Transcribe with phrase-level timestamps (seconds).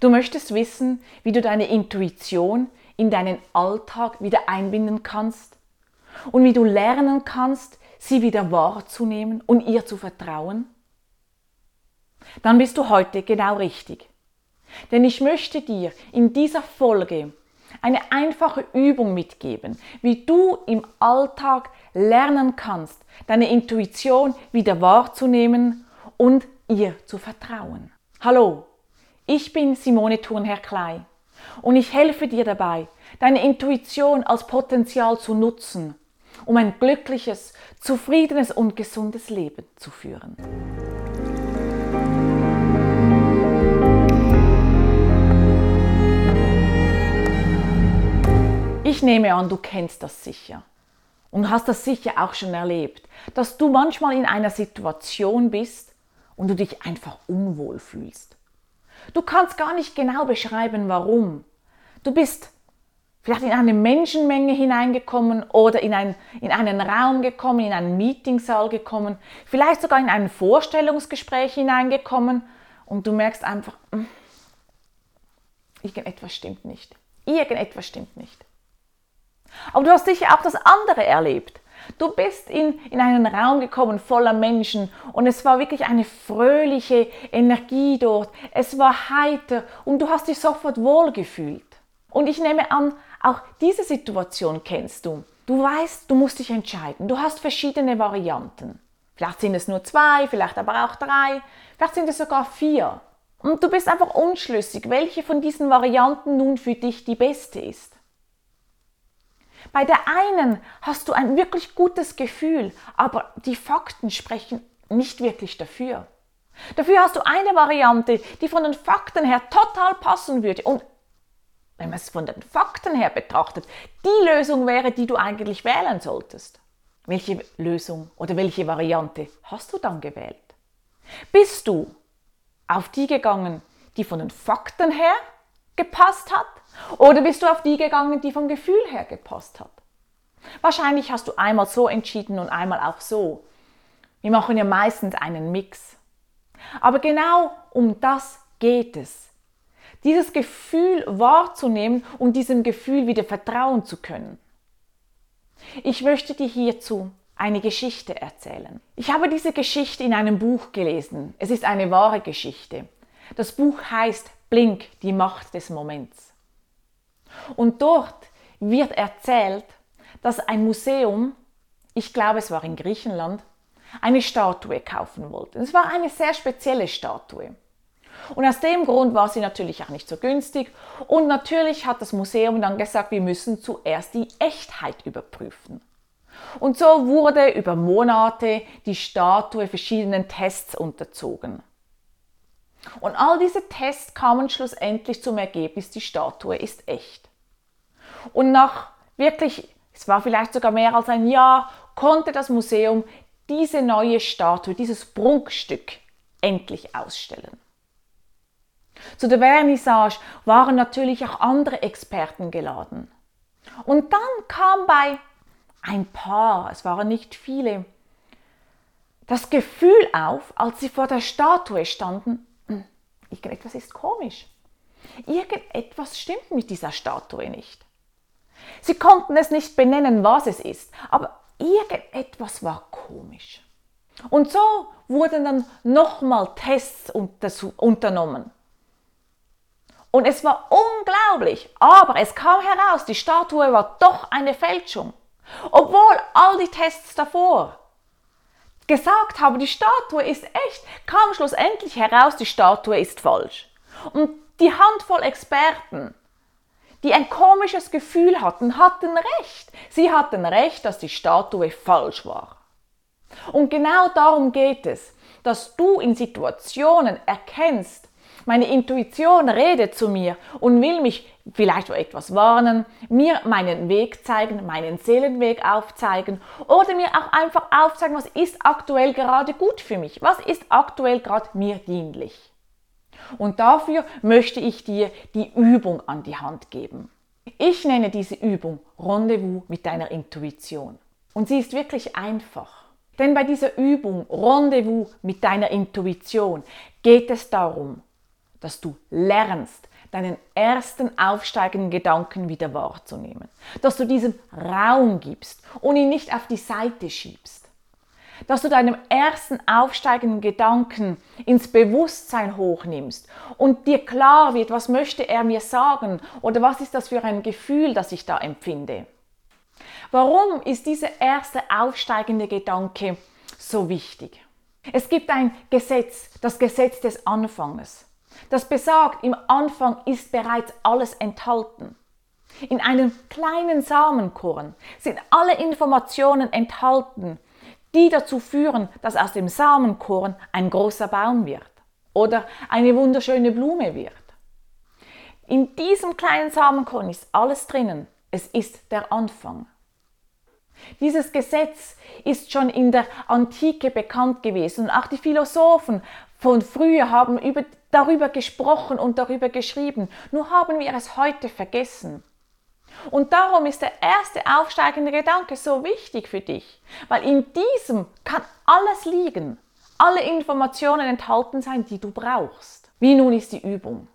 [0.00, 5.56] Du möchtest wissen, wie du deine Intuition in deinen Alltag wieder einbinden kannst
[6.30, 10.66] und wie du lernen kannst, sie wieder wahrzunehmen und ihr zu vertrauen?
[12.42, 14.08] Dann bist du heute genau richtig.
[14.90, 17.32] Denn ich möchte dir in dieser Folge
[17.82, 25.86] eine einfache Übung mitgeben, wie du im Alltag lernen kannst, deine Intuition wieder wahrzunehmen
[26.16, 27.92] und ihr zu vertrauen.
[28.20, 28.66] Hallo,
[29.28, 31.02] ich bin Simone Thurnherr-Klei
[31.60, 32.88] und ich helfe dir dabei,
[33.20, 35.94] deine Intuition als Potenzial zu nutzen,
[36.46, 40.36] um ein glückliches, zufriedenes und gesundes Leben zu führen.
[48.82, 50.62] Ich nehme an, du kennst das sicher
[51.30, 55.92] und hast das sicher auch schon erlebt, dass du manchmal in einer Situation bist
[56.34, 58.37] und du dich einfach unwohl fühlst.
[59.14, 61.44] Du kannst gar nicht genau beschreiben, warum.
[62.02, 62.50] Du bist
[63.22, 68.68] vielleicht in eine Menschenmenge hineingekommen oder in, ein, in einen Raum gekommen, in einen Meetingsaal
[68.68, 72.42] gekommen, vielleicht sogar in ein Vorstellungsgespräch hineingekommen
[72.86, 74.06] und du merkst einfach, hm,
[75.82, 76.94] irgendetwas stimmt nicht.
[77.26, 78.44] Irgendetwas stimmt nicht.
[79.72, 81.60] Aber du hast sicher auch das andere erlebt.
[81.96, 87.08] Du bist in, in einen Raum gekommen voller Menschen und es war wirklich eine fröhliche
[87.32, 88.30] Energie dort.
[88.52, 91.64] Es war heiter und du hast dich sofort wohlgefühlt.
[92.10, 95.24] Und ich nehme an, auch diese Situation kennst du.
[95.46, 97.08] Du weißt, du musst dich entscheiden.
[97.08, 98.80] Du hast verschiedene Varianten.
[99.16, 101.42] Vielleicht sind es nur zwei, vielleicht aber auch drei,
[101.76, 103.00] vielleicht sind es sogar vier.
[103.38, 107.97] Und du bist einfach unschlüssig, welche von diesen Varianten nun für dich die beste ist.
[109.72, 115.56] Bei der einen hast du ein wirklich gutes Gefühl, aber die Fakten sprechen nicht wirklich
[115.56, 116.06] dafür.
[116.76, 120.82] Dafür hast du eine Variante, die von den Fakten her total passen würde und
[121.76, 123.64] wenn man es von den Fakten her betrachtet,
[124.04, 126.60] die Lösung wäre, die du eigentlich wählen solltest.
[127.06, 130.36] Welche Lösung oder welche Variante hast du dann gewählt?
[131.30, 131.94] Bist du
[132.66, 133.62] auf die gegangen,
[133.96, 135.14] die von den Fakten her
[135.76, 136.46] gepasst hat?
[136.98, 139.70] Oder bist du auf die gegangen, die vom Gefühl her gepasst hat?
[140.60, 143.44] Wahrscheinlich hast du einmal so entschieden und einmal auch so.
[144.20, 145.96] Wir machen ja meistens einen Mix.
[146.80, 149.28] Aber genau um das geht es.
[150.04, 154.38] Dieses Gefühl wahrzunehmen und diesem Gefühl wieder vertrauen zu können.
[155.82, 158.80] Ich möchte dir hierzu eine Geschichte erzählen.
[158.96, 161.34] Ich habe diese Geschichte in einem Buch gelesen.
[161.38, 162.88] Es ist eine wahre Geschichte.
[163.36, 166.32] Das Buch heißt Blink, die Macht des Moments.
[167.56, 168.26] Und dort
[168.60, 169.64] wird erzählt,
[170.22, 171.34] dass ein Museum,
[171.94, 173.42] ich glaube es war in Griechenland,
[174.00, 175.58] eine Statue kaufen wollte.
[175.58, 177.54] Es war eine sehr spezielle Statue.
[178.34, 180.70] Und aus dem Grund war sie natürlich auch nicht so günstig.
[181.06, 185.80] Und natürlich hat das Museum dann gesagt, wir müssen zuerst die Echtheit überprüfen.
[186.60, 191.62] Und so wurde über Monate die Statue verschiedenen Tests unterzogen.
[193.00, 197.27] Und all diese Tests kamen schlussendlich zum Ergebnis, die Statue ist echt.
[198.32, 203.04] Und nach wirklich, es war vielleicht sogar mehr als ein Jahr, konnte das Museum
[203.48, 205.92] diese neue Statue, dieses Prunkstück
[206.40, 207.58] endlich ausstellen.
[209.16, 213.10] Zu der Vernissage waren natürlich auch andere Experten geladen.
[213.84, 215.18] Und dann kam bei
[215.82, 217.84] ein paar, es waren nicht viele,
[219.26, 222.84] das Gefühl auf, als sie vor der Statue standen, hm,
[223.30, 224.46] irgendetwas ist komisch.
[225.26, 227.84] Irgendetwas stimmt mit dieser Statue nicht.
[228.80, 233.62] Sie konnten es nicht benennen, was es ist, aber irgendetwas war komisch.
[234.30, 237.10] Und so wurden dann nochmal Tests
[237.76, 238.50] unternommen.
[240.10, 245.12] Und es war unglaublich, aber es kam heraus, die Statue war doch eine Fälschung.
[245.70, 247.78] Obwohl all die Tests davor
[248.86, 253.68] gesagt haben, die Statue ist echt, kam schlussendlich heraus, die Statue ist falsch.
[254.12, 254.30] Und
[254.60, 256.14] die Handvoll Experten
[257.02, 259.70] die ein komisches Gefühl hatten, hatten recht.
[259.90, 262.56] Sie hatten recht, dass die Statue falsch war.
[263.52, 265.12] Und genau darum geht es,
[265.42, 268.08] dass du in Situationen erkennst,
[268.46, 274.24] meine Intuition redet zu mir und will mich vielleicht vor etwas warnen, mir meinen Weg
[274.26, 279.98] zeigen, meinen Seelenweg aufzeigen oder mir auch einfach aufzeigen, was ist aktuell gerade gut für
[279.98, 282.50] mich, was ist aktuell gerade mir dienlich.
[283.36, 287.10] Und dafür möchte ich dir die Übung an die Hand geben.
[287.58, 290.98] Ich nenne diese Übung Rendezvous mit deiner Intuition.
[291.34, 292.84] Und sie ist wirklich einfach.
[293.18, 296.62] Denn bei dieser Übung Rendezvous mit deiner Intuition
[297.02, 298.02] geht es darum,
[298.60, 303.48] dass du lernst, deinen ersten aufsteigenden Gedanken wieder wahrzunehmen.
[303.82, 307.67] Dass du diesem Raum gibst und ihn nicht auf die Seite schiebst.
[308.46, 315.28] Dass du deinem ersten aufsteigenden Gedanken ins Bewusstsein hochnimmst und dir klar wird, was möchte
[315.28, 319.06] er mir sagen oder was ist das für ein Gefühl, das ich da empfinde.
[320.10, 323.16] Warum ist dieser erste aufsteigende Gedanke
[323.58, 324.44] so wichtig?
[324.92, 328.06] Es gibt ein Gesetz, das Gesetz des Anfanges.
[328.50, 331.96] Das besagt, im Anfang ist bereits alles enthalten.
[332.68, 337.38] In einem kleinen Samenkorn sind alle Informationen enthalten,
[337.94, 341.62] die dazu führen, dass aus dem Samenkorn ein großer Baum wird
[342.12, 344.12] oder eine wunderschöne Blume wird.
[345.46, 348.06] In diesem kleinen Samenkorn ist alles drinnen.
[348.30, 349.66] Es ist der Anfang.
[351.00, 356.02] Dieses Gesetz ist schon in der Antike bekannt gewesen und auch die Philosophen
[356.38, 360.08] von früher haben über, darüber gesprochen und darüber geschrieben.
[360.30, 362.22] Nur haben wir es heute vergessen.
[363.10, 368.42] Und darum ist der erste aufsteigende Gedanke so wichtig für dich, weil in diesem kann
[368.66, 369.58] alles liegen,
[369.98, 372.90] alle Informationen enthalten sein, die du brauchst.
[373.00, 374.08] Wie nun ist die Übung?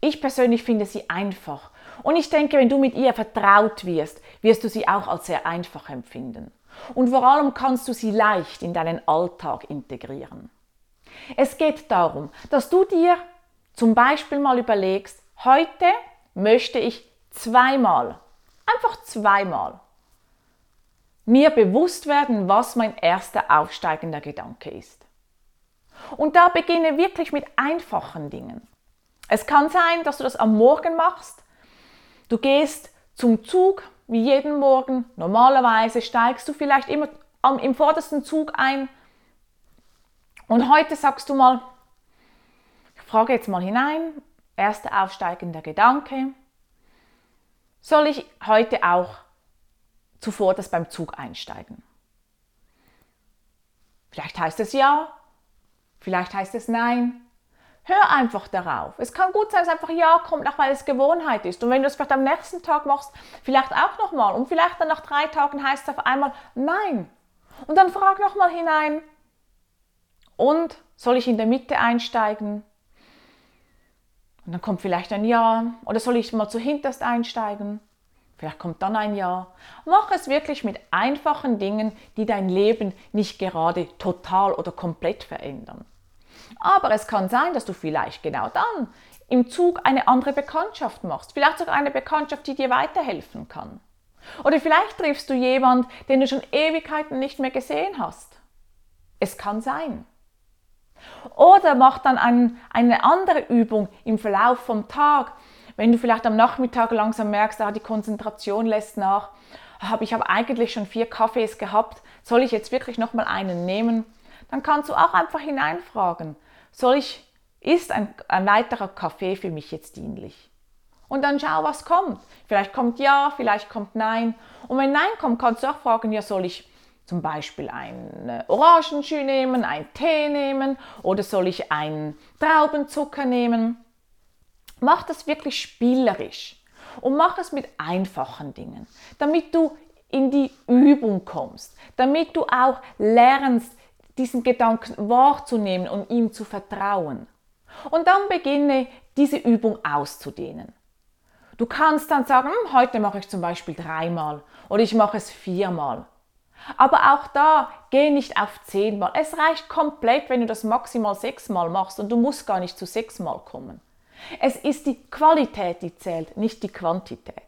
[0.00, 1.70] Ich persönlich finde sie einfach
[2.02, 5.46] und ich denke, wenn du mit ihr vertraut wirst, wirst du sie auch als sehr
[5.46, 6.52] einfach empfinden.
[6.94, 10.50] Und vor allem kannst du sie leicht in deinen Alltag integrieren.
[11.36, 13.16] Es geht darum, dass du dir
[13.74, 15.86] zum Beispiel mal überlegst, heute
[16.34, 18.18] möchte ich zweimal,
[18.66, 19.80] einfach zweimal,
[21.26, 25.04] mir bewusst werden, was mein erster aufsteigender Gedanke ist.
[26.16, 28.66] Und da beginne wirklich mit einfachen Dingen.
[29.28, 31.44] Es kann sein, dass du das am Morgen machst,
[32.28, 35.04] Du gehst zum Zug, wie jeden Morgen.
[35.16, 37.08] Normalerweise steigst du vielleicht immer
[37.60, 38.88] im vordersten Zug ein.
[40.48, 41.60] Und heute sagst du mal,
[42.96, 44.14] ich frage jetzt mal hinein,
[44.56, 46.28] erster aufsteigender Gedanke.
[47.84, 49.16] Soll ich heute auch
[50.18, 51.82] zuvor das beim Zug einsteigen?
[54.10, 55.12] Vielleicht heißt es ja,
[56.00, 57.20] vielleicht heißt es nein.
[57.82, 58.94] Hör einfach darauf.
[58.96, 61.62] Es kann gut sein, dass einfach Ja kommt, auch weil es Gewohnheit ist.
[61.62, 64.34] Und wenn du es vielleicht am nächsten Tag machst, vielleicht auch nochmal.
[64.34, 67.10] Und vielleicht dann nach drei Tagen heißt es auf einmal Nein.
[67.66, 69.02] Und dann frag nochmal hinein.
[70.36, 72.64] Und soll ich in der Mitte einsteigen?
[74.46, 75.74] Und dann kommt vielleicht ein Ja.
[75.84, 77.80] Oder soll ich mal zuhinterst einsteigen?
[78.36, 79.48] Vielleicht kommt dann ein Ja.
[79.84, 85.84] Mach es wirklich mit einfachen Dingen, die dein Leben nicht gerade total oder komplett verändern.
[86.60, 88.88] Aber es kann sein, dass du vielleicht genau dann
[89.28, 91.32] im Zug eine andere Bekanntschaft machst.
[91.32, 93.80] Vielleicht sogar eine Bekanntschaft, die dir weiterhelfen kann.
[94.42, 98.36] Oder vielleicht triffst du jemanden, den du schon Ewigkeiten nicht mehr gesehen hast.
[99.20, 100.04] Es kann sein.
[101.36, 105.32] Oder mach dann ein, eine andere Übung im Verlauf vom Tag.
[105.76, 109.30] Wenn du vielleicht am Nachmittag langsam merkst, ah, die Konzentration lässt nach,
[109.80, 113.66] ah, ich habe eigentlich schon vier Kaffees gehabt, soll ich jetzt wirklich noch mal einen
[113.66, 114.04] nehmen?
[114.50, 116.36] Dann kannst du auch einfach hineinfragen,
[116.70, 117.24] soll ich,
[117.60, 120.50] ist ein, ein weiterer Kaffee für mich jetzt dienlich?
[121.08, 122.20] Und dann schau, was kommt.
[122.46, 124.34] Vielleicht kommt ja, vielleicht kommt nein.
[124.68, 126.68] Und wenn nein kommt, kannst du auch fragen, ja, soll ich
[127.06, 133.84] zum Beispiel einen Orangenschü nehmen, einen Tee nehmen oder soll ich einen Traubenzucker nehmen?
[134.80, 136.62] Mach das wirklich spielerisch
[137.00, 138.86] und mach es mit einfachen Dingen,
[139.18, 139.76] damit du
[140.10, 143.76] in die Übung kommst, damit du auch lernst,
[144.16, 147.26] diesen Gedanken wahrzunehmen und ihm zu vertrauen.
[147.90, 150.72] Und dann beginne diese Übung auszudehnen.
[151.56, 155.30] Du kannst dann sagen, hm, heute mache ich zum Beispiel dreimal oder ich mache es
[155.30, 156.06] viermal.
[156.76, 159.12] Aber auch da geh nicht auf zehnmal.
[159.14, 162.86] Es reicht komplett, wenn du das maximal sechsmal machst und du musst gar nicht zu
[162.86, 163.80] sechsmal kommen.
[164.40, 167.42] Es ist die Qualität, die zählt, nicht die Quantität.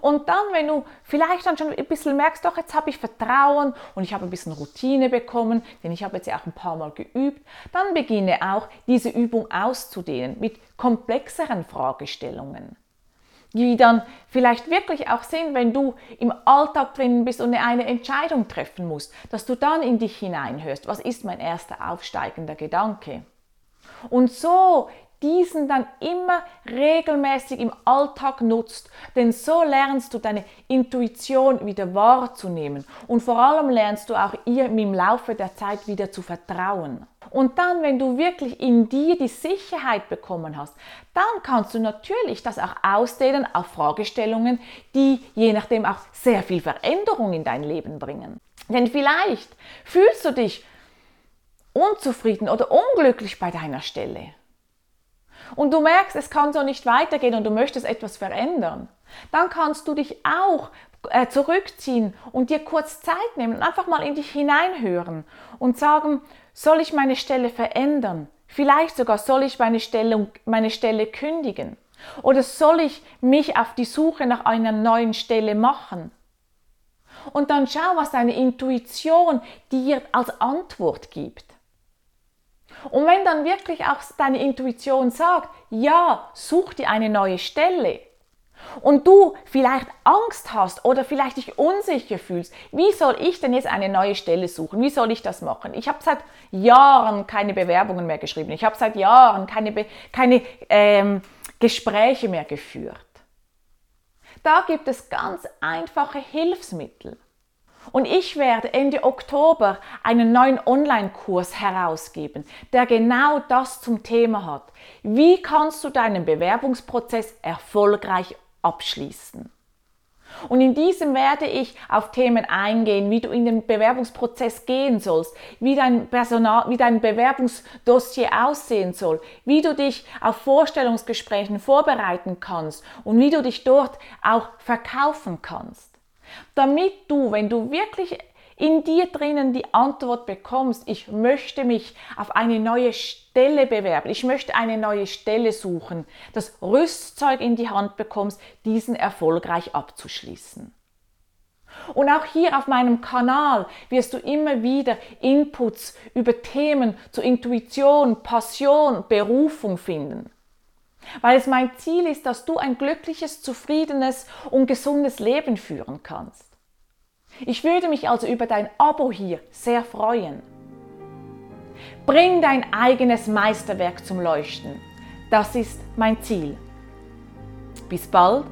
[0.00, 3.74] Und dann, wenn du vielleicht dann schon ein bisschen merkst, doch, jetzt habe ich Vertrauen
[3.94, 6.76] und ich habe ein bisschen Routine bekommen, denn ich habe jetzt ja auch ein paar
[6.76, 12.76] Mal geübt, dann beginne auch diese Übung auszudehnen mit komplexeren Fragestellungen,
[13.52, 18.48] die dann vielleicht wirklich auch sind, wenn du im Alltag drin bist und eine Entscheidung
[18.48, 23.22] treffen musst, dass du dann in dich hineinhörst, was ist mein erster aufsteigender Gedanke?
[24.10, 24.88] Und so
[25.22, 32.84] diesen dann immer regelmäßig im Alltag nutzt, denn so lernst du deine Intuition wieder wahrzunehmen
[33.06, 37.06] und vor allem lernst du auch ihr im Laufe der Zeit wieder zu vertrauen.
[37.30, 40.74] Und dann, wenn du wirklich in dir die Sicherheit bekommen hast,
[41.14, 44.60] dann kannst du natürlich das auch ausdehnen auf Fragestellungen,
[44.94, 48.38] die je nachdem auch sehr viel Veränderung in dein Leben bringen.
[48.68, 49.48] Denn vielleicht
[49.84, 50.64] fühlst du dich
[51.72, 54.34] unzufrieden oder unglücklich bei deiner Stelle.
[55.56, 58.88] Und du merkst, es kann so nicht weitergehen und du möchtest etwas verändern,
[59.32, 60.70] dann kannst du dich auch
[61.10, 65.24] äh, zurückziehen und dir kurz Zeit nehmen und einfach mal in dich hineinhören
[65.58, 66.20] und sagen,
[66.52, 68.28] soll ich meine Stelle verändern?
[68.46, 71.76] Vielleicht sogar soll ich meine Stelle, meine Stelle kündigen?
[72.22, 76.10] Oder soll ich mich auf die Suche nach einer neuen Stelle machen?
[77.32, 79.40] Und dann schau, was deine Intuition
[79.70, 81.44] dir als Antwort gibt.
[82.90, 88.00] Und wenn dann wirklich auch deine Intuition sagt, ja, such dir eine neue Stelle,
[88.82, 93.66] und du vielleicht Angst hast oder vielleicht dich unsicher fühlst, wie soll ich denn jetzt
[93.66, 94.80] eine neue Stelle suchen?
[94.80, 95.74] Wie soll ich das machen?
[95.74, 96.18] Ich habe seit
[96.50, 98.50] Jahren keine Bewerbungen mehr geschrieben.
[98.50, 101.22] Ich habe seit Jahren keine, Be keine ähm,
[101.58, 102.96] Gespräche mehr geführt.
[104.42, 107.18] Da gibt es ganz einfache Hilfsmittel.
[107.92, 114.72] Und ich werde Ende Oktober einen neuen Online-Kurs herausgeben, der genau das zum Thema hat.
[115.02, 119.50] Wie kannst du deinen Bewerbungsprozess erfolgreich abschließen?
[120.48, 125.34] Und in diesem werde ich auf Themen eingehen, wie du in den Bewerbungsprozess gehen sollst,
[125.58, 132.84] wie dein, Personal, wie dein Bewerbungsdossier aussehen soll, wie du dich auf Vorstellungsgesprächen vorbereiten kannst
[133.04, 135.97] und wie du dich dort auch verkaufen kannst
[136.54, 138.18] damit du, wenn du wirklich
[138.58, 144.24] in dir drinnen die Antwort bekommst, ich möchte mich auf eine neue Stelle bewerben, ich
[144.24, 150.74] möchte eine neue Stelle suchen, das Rüstzeug in die Hand bekommst, diesen erfolgreich abzuschließen.
[151.94, 158.22] Und auch hier auf meinem Kanal wirst du immer wieder Inputs über Themen zur Intuition,
[158.22, 160.30] Passion, Berufung finden.
[161.20, 166.44] Weil es mein Ziel ist, dass du ein glückliches, zufriedenes und gesundes Leben führen kannst.
[167.40, 170.42] Ich würde mich also über dein Abo hier sehr freuen.
[172.06, 174.80] Bring dein eigenes Meisterwerk zum Leuchten.
[175.30, 176.56] Das ist mein Ziel.
[177.88, 178.46] Bis bald,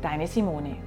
[0.00, 0.83] deine Simone.